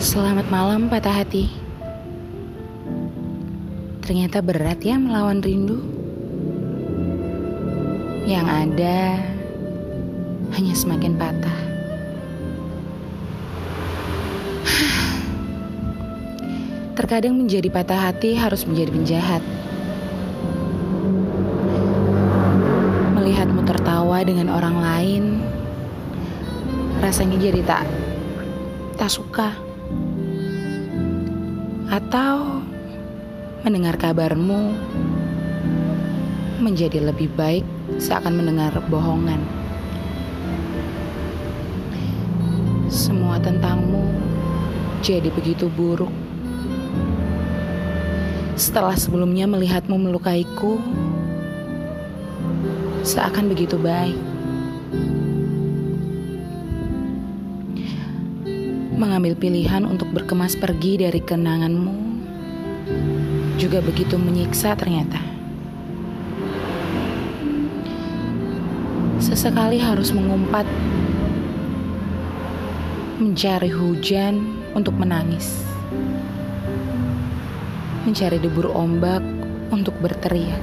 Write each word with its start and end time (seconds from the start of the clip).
Selamat 0.00 0.48
malam 0.48 0.88
patah 0.88 1.22
hati. 1.22 1.52
Ternyata 4.00 4.42
berat 4.42 4.82
ya 4.82 4.98
melawan 4.98 5.38
rindu. 5.38 5.78
Yang 8.26 8.46
ada 8.48 9.22
hanya 10.56 10.74
semakin 10.74 11.14
patah. 11.14 11.60
Terkadang 16.98 17.38
menjadi 17.38 17.70
patah 17.70 18.10
hati 18.10 18.34
harus 18.34 18.66
menjadi 18.66 18.90
penjahat. 18.90 19.42
Melihatmu 23.14 23.62
tertawa 23.62 24.26
dengan 24.26 24.50
orang 24.50 24.76
lain, 24.80 25.38
rasanya 26.98 27.38
jadi 27.38 27.62
tak 27.62 28.09
tak 29.00 29.08
suka 29.08 29.56
atau 31.88 32.60
mendengar 33.64 33.96
kabarmu 33.96 34.76
menjadi 36.60 37.08
lebih 37.08 37.32
baik 37.32 37.64
seakan 37.96 38.36
mendengar 38.36 38.76
bohongan. 38.92 39.40
Semua 42.92 43.40
tentangmu 43.40 44.04
jadi 45.00 45.32
begitu 45.32 45.72
buruk. 45.72 46.12
Setelah 48.60 49.00
sebelumnya 49.00 49.48
melihatmu 49.48 49.96
melukaiku, 49.96 50.76
seakan 53.00 53.48
begitu 53.48 53.80
baik. 53.80 54.29
Mengambil 59.00 59.32
pilihan 59.32 59.88
untuk 59.88 60.12
berkemas 60.12 60.52
pergi 60.60 61.00
dari 61.00 61.24
kenanganmu 61.24 62.20
juga 63.56 63.80
begitu 63.80 64.20
menyiksa 64.20 64.76
ternyata. 64.76 65.16
Sesekali 69.20 69.80
harus 69.80 70.12
mengumpat, 70.12 70.68
mencari 73.24 73.72
hujan 73.72 74.60
untuk 74.76 74.92
menangis, 75.00 75.64
mencari 78.04 78.36
debur 78.36 78.68
ombak 78.68 79.24
untuk 79.72 79.96
berteriak. 80.04 80.60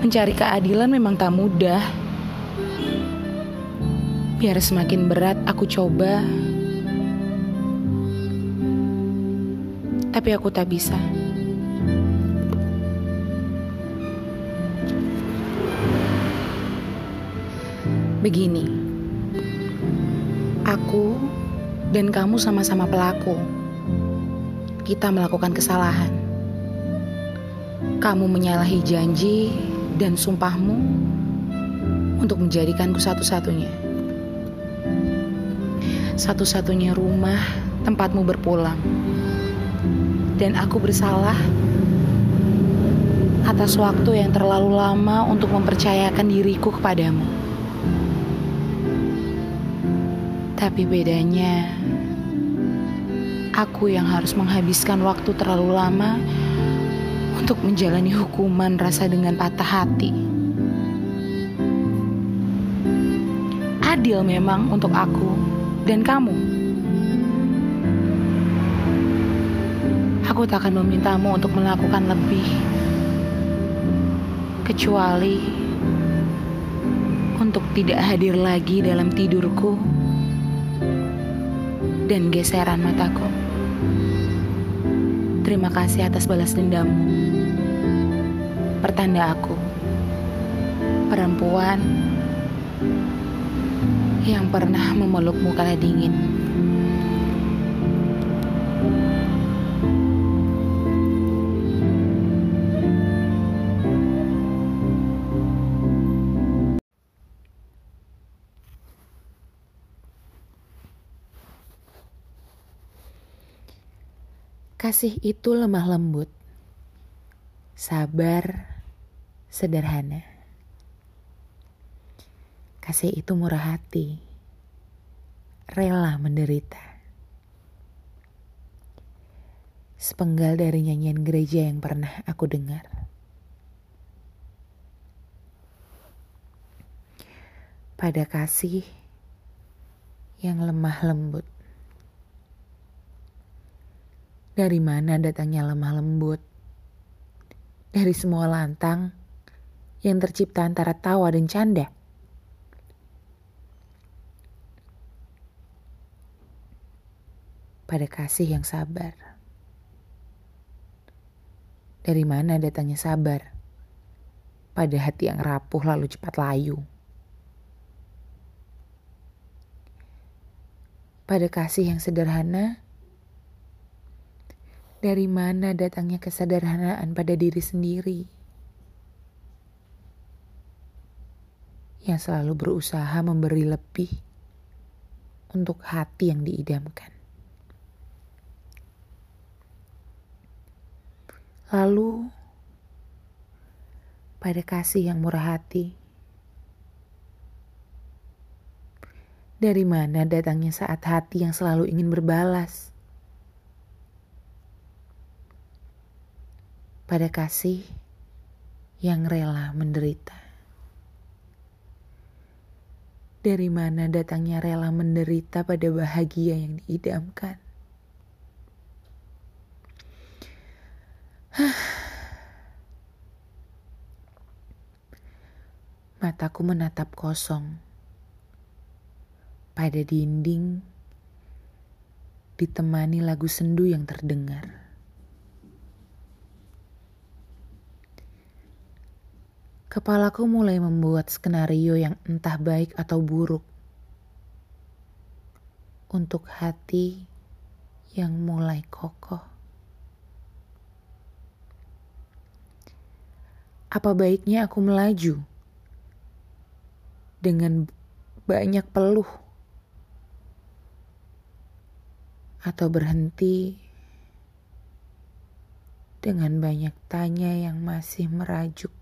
Mencari 0.00 0.32
keadilan 0.32 0.88
memang 0.88 1.20
tak 1.20 1.36
mudah 1.36 2.01
Biar 4.42 4.58
semakin 4.58 5.06
berat 5.06 5.38
aku 5.46 5.62
coba. 5.70 6.18
Tapi 10.10 10.34
aku 10.34 10.50
tak 10.50 10.66
bisa. 10.66 10.98
Begini. 18.18 18.66
Aku 20.66 21.14
dan 21.94 22.10
kamu 22.10 22.34
sama-sama 22.34 22.90
pelaku. 22.90 23.38
Kita 24.82 25.14
melakukan 25.14 25.54
kesalahan. 25.54 26.10
Kamu 28.02 28.26
menyalahi 28.26 28.82
janji 28.82 29.54
dan 30.02 30.18
sumpahmu 30.18 30.74
untuk 32.18 32.42
menjadikanku 32.42 32.98
satu-satunya 32.98 33.91
satu-satunya 36.16 36.92
rumah 36.92 37.40
tempatmu 37.82 38.22
berpulang. 38.24 38.78
Dan 40.38 40.58
aku 40.58 40.82
bersalah 40.82 41.36
atas 43.46 43.74
waktu 43.74 44.22
yang 44.22 44.30
terlalu 44.30 44.78
lama 44.78 45.26
untuk 45.26 45.50
mempercayakan 45.50 46.30
diriku 46.30 46.70
kepadamu. 46.70 47.26
Tapi 50.56 50.86
bedanya, 50.86 51.66
aku 53.50 53.90
yang 53.90 54.06
harus 54.06 54.32
menghabiskan 54.38 55.02
waktu 55.02 55.34
terlalu 55.34 55.74
lama 55.74 56.22
untuk 57.34 57.58
menjalani 57.66 58.14
hukuman 58.14 58.78
rasa 58.78 59.10
dengan 59.10 59.34
patah 59.34 59.66
hati. 59.66 60.14
Adil 63.82 64.22
memang 64.22 64.70
untuk 64.70 64.94
aku 64.94 65.41
dan 65.82 66.00
kamu. 66.06 66.34
Aku 70.30 70.48
tak 70.48 70.64
akan 70.64 70.80
memintamu 70.80 71.34
untuk 71.36 71.52
melakukan 71.52 72.08
lebih, 72.08 72.46
kecuali 74.64 75.42
untuk 77.36 77.66
tidak 77.76 78.00
hadir 78.00 78.38
lagi 78.38 78.80
dalam 78.80 79.12
tidurku 79.12 79.76
dan 82.08 82.32
geseran 82.32 82.80
mataku. 82.80 83.28
Terima 85.42 85.68
kasih 85.68 86.08
atas 86.08 86.24
balas 86.24 86.56
dendammu. 86.56 87.12
Pertanda 88.80 89.36
aku, 89.36 89.52
perempuan 91.12 91.82
yang 94.22 94.46
pernah 94.54 94.94
memelukmu 94.94 95.50
kala 95.58 95.74
dingin. 95.74 96.14
Kasih 114.82 115.14
itu 115.22 115.54
lemah 115.54 115.86
lembut, 115.94 116.26
sabar, 117.78 118.66
sederhana. 119.46 120.31
Kasih 122.82 123.14
itu 123.14 123.38
murah 123.38 123.78
hati, 123.78 124.18
rela 125.70 126.18
menderita. 126.18 126.82
Sepenggal 129.94 130.58
dari 130.58 130.82
nyanyian 130.82 131.22
gereja 131.22 131.62
yang 131.62 131.78
pernah 131.78 132.10
aku 132.26 132.50
dengar. 132.50 132.82
Pada 137.94 138.26
kasih 138.26 138.82
yang 140.42 140.58
lemah 140.58 141.06
lembut. 141.06 141.46
Dari 144.58 144.82
mana 144.82 145.22
datangnya 145.22 145.70
lemah 145.70 146.02
lembut? 146.02 146.42
Dari 147.94 148.10
semua 148.10 148.50
lantang 148.50 149.14
yang 150.02 150.18
tercipta 150.18 150.66
antara 150.66 150.98
tawa 150.98 151.30
dan 151.30 151.46
canda. 151.46 152.01
Pada 157.92 158.08
kasih 158.08 158.56
yang 158.56 158.64
sabar. 158.64 159.12
Dari 162.00 162.24
mana 162.24 162.56
datangnya 162.56 162.96
sabar? 162.96 163.52
Pada 164.72 164.96
hati 164.96 165.28
yang 165.28 165.36
rapuh 165.36 165.84
lalu 165.84 166.08
cepat 166.08 166.40
layu. 166.40 166.80
Pada 171.28 171.52
kasih 171.52 171.92
yang 171.92 172.00
sederhana, 172.00 172.80
dari 175.04 175.28
mana 175.28 175.76
datangnya 175.76 176.16
kesederhanaan 176.16 177.12
pada 177.12 177.36
diri 177.36 177.60
sendiri? 177.60 178.24
Yang 182.08 182.24
selalu 182.24 182.56
berusaha 182.56 183.20
memberi 183.20 183.68
lebih 183.68 184.16
untuk 185.52 185.84
hati 185.84 186.32
yang 186.32 186.40
diidamkan. 186.40 187.11
Lalu, 191.72 192.28
pada 194.36 194.60
kasih 194.60 195.08
yang 195.08 195.24
murah 195.24 195.56
hati, 195.56 195.96
dari 199.56 199.88
mana 199.88 200.28
datangnya 200.28 200.68
saat 200.68 201.00
hati 201.00 201.48
yang 201.48 201.56
selalu 201.56 201.88
ingin 201.88 202.12
berbalas? 202.12 202.92
Pada 207.08 207.32
kasih 207.32 207.80
yang 209.00 209.24
rela 209.24 209.72
menderita. 209.72 210.36
Dari 213.40 213.72
mana 213.72 214.12
datangnya 214.12 214.60
rela 214.60 214.92
menderita 214.92 215.64
pada 215.64 215.88
bahagia 215.88 216.52
yang 216.52 216.84
diidamkan? 216.84 217.61
Mataku 226.22 226.62
menatap 226.62 227.12
kosong 227.18 227.76
pada 229.74 230.00
dinding 230.00 230.78
ditemani 232.56 233.18
lagu 233.24 233.50
sendu 233.50 233.90
yang 233.90 234.06
terdengar. 234.06 234.82
Kepalaku 239.92 240.48
mulai 240.48 240.80
membuat 240.80 241.28
skenario 241.28 242.00
yang 242.00 242.16
entah 242.24 242.56
baik 242.56 242.96
atau 242.96 243.20
buruk 243.20 243.60
untuk 246.08 246.48
hati 246.48 247.28
yang 248.16 248.32
mulai 248.32 248.80
kokoh. 248.88 249.51
Apa 253.92 254.16
baiknya 254.16 254.64
aku 254.64 254.80
melaju 254.80 255.44
dengan 257.44 257.84
banyak 258.48 258.88
peluh 258.88 259.28
atau 262.64 262.88
berhenti 262.88 263.76
dengan 266.24 266.56
banyak 266.62 266.94
tanya 267.10 267.52
yang 267.52 267.84
masih 267.84 268.32
merajuk 268.32 268.94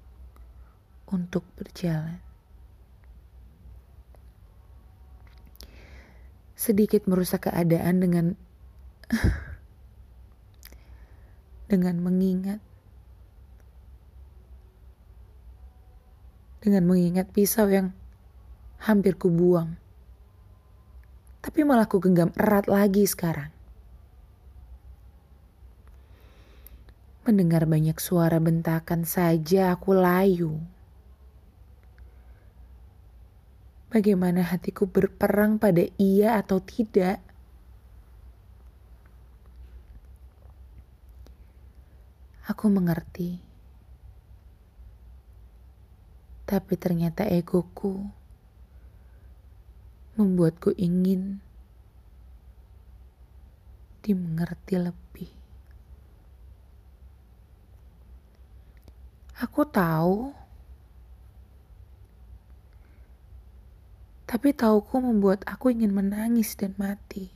untuk 1.07 1.47
berjalan. 1.55 2.19
Sedikit 6.57 7.07
merusak 7.07 7.47
keadaan 7.47 8.03
dengan 8.03 8.27
dengan 11.71 12.01
mengingat 12.03 12.59
dengan 16.61 16.87
mengingat 16.87 17.33
pisau 17.33 17.67
yang 17.67 17.93
hampir 18.85 19.17
kubuang. 19.17 19.81
Tapi 21.41 21.65
malah 21.65 21.89
ku 21.89 21.97
genggam 21.99 22.31
erat 22.37 22.69
lagi 22.69 23.09
sekarang. 23.09 23.49
Mendengar 27.25 27.65
banyak 27.65 27.97
suara 27.97 28.37
bentakan 28.37 29.09
saja 29.09 29.73
aku 29.73 29.97
layu. 29.97 30.61
bagaimana 33.91 34.47
hatiku 34.47 34.87
berperang 34.87 35.59
pada 35.59 35.83
iya 35.99 36.39
atau 36.39 36.63
tidak. 36.63 37.19
Aku 42.47 42.67
mengerti, 42.67 43.39
tapi 46.51 46.75
ternyata 46.75 47.23
egoku 47.31 48.11
membuatku 50.19 50.75
ingin 50.75 51.39
dimengerti 54.03 54.75
lebih. 54.83 55.31
Aku 59.39 59.63
tahu 59.63 60.35
Tapi 64.31 64.55
tauku 64.55 65.03
membuat 65.03 65.43
aku 65.43 65.75
ingin 65.75 65.91
menangis 65.91 66.55
dan 66.55 66.71
mati. 66.79 67.35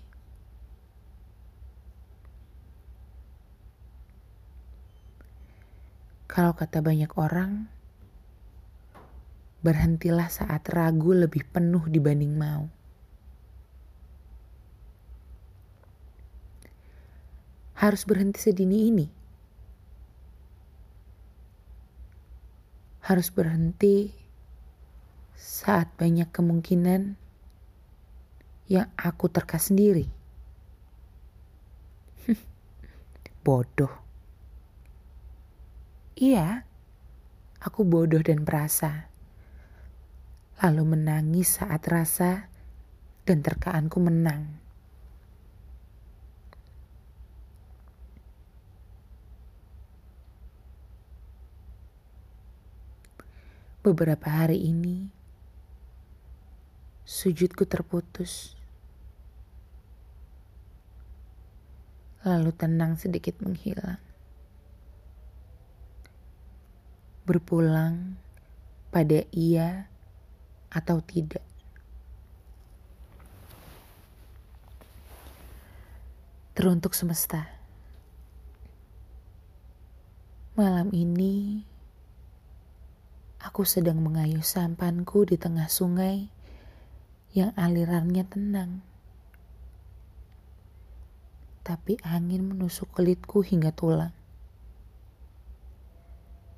Kalau 6.30 6.54
kata 6.54 6.78
banyak 6.78 7.10
orang, 7.18 7.66
berhentilah 9.64 10.28
saat 10.28 10.68
ragu 10.68 11.16
lebih 11.16 11.40
penuh 11.48 11.88
dibanding 11.88 12.36
mau. 12.36 12.68
Harus 17.80 18.04
berhenti 18.04 18.44
sedini 18.44 18.92
ini. 18.92 19.06
Harus 23.08 23.32
berhenti 23.32 24.12
saat 25.32 25.88
banyak 25.96 26.28
kemungkinan 26.28 27.16
yang 28.68 28.88
aku 29.00 29.32
terka 29.32 29.56
sendiri. 29.56 30.08
bodoh. 33.44 33.92
Iya, 36.20 36.68
aku 37.64 37.80
bodoh 37.84 38.20
dan 38.20 38.44
perasa. 38.44 39.13
Lalu 40.62 40.82
menangis 40.94 41.58
saat 41.58 41.82
rasa 41.90 42.46
dan 43.26 43.42
terkaanku 43.42 43.98
menang. 43.98 44.60
Beberapa 53.84 54.28
hari 54.32 54.64
ini, 54.64 55.12
Sujudku 57.04 57.68
terputus. 57.68 58.56
Lalu 62.24 62.48
tenang 62.56 62.96
sedikit 62.96 63.44
menghilang. 63.44 64.00
Berpulang 67.28 68.16
pada 68.88 69.28
iya 69.36 69.92
atau 70.74 70.98
tidak. 70.98 71.42
Teruntuk 76.58 76.98
semesta. 76.98 77.46
Malam 80.54 80.90
ini 80.94 81.66
aku 83.42 83.66
sedang 83.66 84.02
mengayuh 84.02 84.42
sampanku 84.42 85.26
di 85.26 85.34
tengah 85.34 85.66
sungai 85.66 86.30
yang 87.34 87.50
alirannya 87.58 88.22
tenang. 88.26 88.82
Tapi 91.66 91.98
angin 92.06 92.54
menusuk 92.54 92.94
kulitku 92.94 93.42
hingga 93.42 93.74
tulang. 93.74 94.14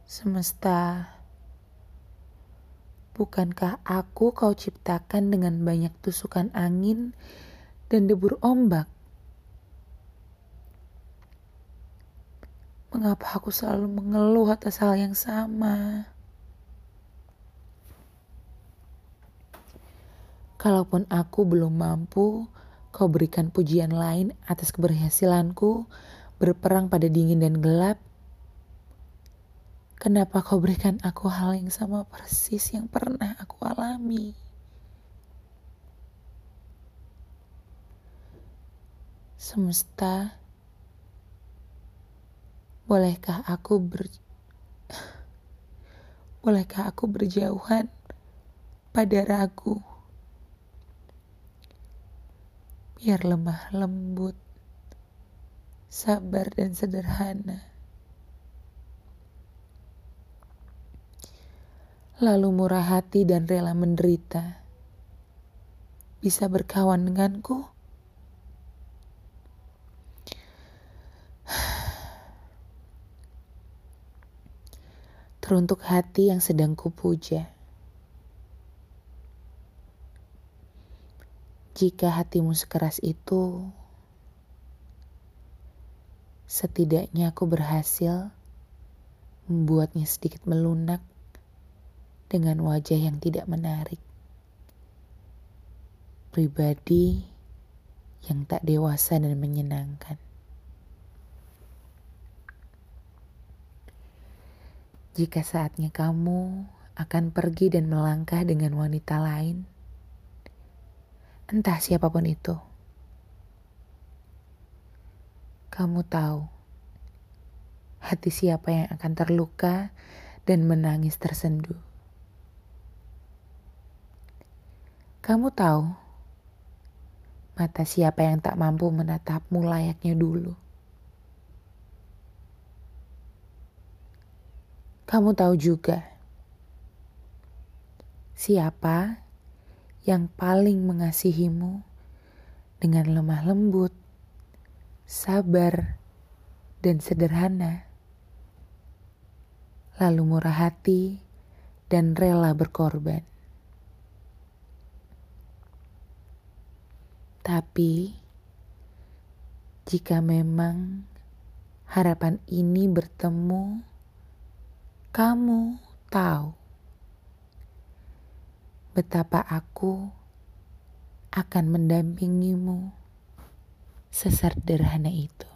Semesta, 0.05 1.16
bukankah 3.17 3.81
aku 3.81 4.37
kau 4.37 4.53
ciptakan 4.53 5.33
dengan 5.33 5.65
banyak 5.65 5.91
tusukan 6.05 6.53
angin 6.53 7.17
dan 7.89 8.05
debur 8.05 8.37
ombak? 8.45 8.85
Mengapa 12.93 13.41
aku 13.41 13.49
selalu 13.49 13.89
mengeluh 13.89 14.53
atas 14.53 14.85
hal 14.85 15.01
yang 15.01 15.17
sama? 15.17 16.07
Kalaupun 20.61 21.09
aku 21.09 21.49
belum 21.49 21.73
mampu, 21.81 22.49
kau 22.93 23.09
berikan 23.09 23.53
pujian 23.53 23.93
lain 23.93 24.33
atas 24.49 24.73
keberhasilanku 24.73 25.89
berperang 26.37 26.93
pada 26.93 27.09
dingin 27.09 27.41
dan 27.41 27.61
gelap. 27.65 28.01
Kenapa 30.07 30.39
kau 30.39 30.63
berikan 30.63 31.03
aku 31.03 31.27
hal 31.27 31.59
yang 31.59 31.67
sama 31.67 32.07
persis 32.07 32.71
yang 32.71 32.87
pernah 32.87 33.35
aku 33.43 33.59
alami? 33.67 34.39
Semesta, 39.35 40.39
bolehkah 42.87 43.43
aku 43.51 43.83
ber 43.83 44.07
bolehkah 46.47 46.87
aku 46.87 47.11
berjauhan 47.11 47.91
pada 48.95 49.19
ragu? 49.27 49.83
biar 52.95 53.27
lemah 53.27 53.75
lembut, 53.75 54.39
sabar 55.91 56.47
dan 56.55 56.79
sederhana. 56.79 57.76
Lalu 62.17 62.49
murah 62.49 62.81
hati 62.81 63.29
dan 63.29 63.45
rela 63.45 63.77
menderita. 63.77 64.65
Bisa 66.25 66.49
berkawan 66.49 67.05
denganku? 67.05 67.69
Teruntuk 75.45 75.85
hati 75.85 76.33
yang 76.33 76.41
sedang 76.41 76.73
kupuja. 76.73 77.53
Jika 81.77 82.17
hatimu 82.17 82.57
sekeras 82.57 82.97
itu, 83.05 83.69
setidaknya 86.49 87.37
aku 87.37 87.45
berhasil 87.45 88.33
membuatnya 89.53 90.09
sedikit 90.09 90.49
melunak 90.49 91.05
dengan 92.27 92.59
wajah 92.63 92.99
yang 92.99 93.23
tidak 93.23 93.47
menarik. 93.47 94.03
Pribadi 96.35 97.23
yang 98.27 98.45
tak 98.45 98.67
dewasa 98.67 99.17
dan 99.23 99.39
menyenangkan. 99.39 100.19
Jika 105.17 105.41
saatnya 105.41 105.89
kamu 105.89 106.69
akan 106.93 107.25
pergi 107.33 107.73
dan 107.73 107.89
melangkah 107.89 108.45
dengan 108.45 108.77
wanita 108.77 109.17
lain, 109.17 109.65
entah 111.49 111.81
siapa 111.81 112.13
pun 112.13 112.29
itu, 112.29 112.53
kamu 115.73 116.05
tahu 116.05 116.45
hati 118.05 118.29
siapa 118.29 118.69
yang 118.69 118.89
akan 118.93 119.13
terluka 119.17 119.89
dan 120.45 120.69
menangis 120.69 121.17
tersenduh. 121.17 121.96
Kamu 125.27 125.51
tahu 125.51 125.91
mata 127.59 127.83
siapa 127.83 128.23
yang 128.23 128.39
tak 128.39 128.55
mampu 128.55 128.87
menatapmu 128.95 129.59
layaknya 129.59 130.15
dulu. 130.15 130.55
Kamu 135.11 135.35
tahu 135.35 135.59
juga 135.59 136.07
siapa 138.39 139.19
yang 140.07 140.31
paling 140.31 140.87
mengasihimu 140.87 141.83
dengan 142.79 143.11
lemah 143.11 143.51
lembut, 143.51 143.91
sabar, 145.11 145.99
dan 146.87 147.03
sederhana, 147.03 147.83
lalu 149.99 150.23
murah 150.23 150.71
hati 150.71 151.19
dan 151.91 152.15
rela 152.15 152.55
berkorban. 152.55 153.27
Tapi, 157.47 158.11
jika 159.87 160.19
memang 160.19 161.07
harapan 161.87 162.43
ini 162.51 162.91
bertemu, 162.91 163.87
kamu 165.15 165.79
tahu 166.11 166.59
betapa 168.99 169.47
aku 169.47 170.11
akan 171.31 171.65
mendampingimu 171.71 172.91
sesederhana 174.11 175.15
itu. 175.15 175.56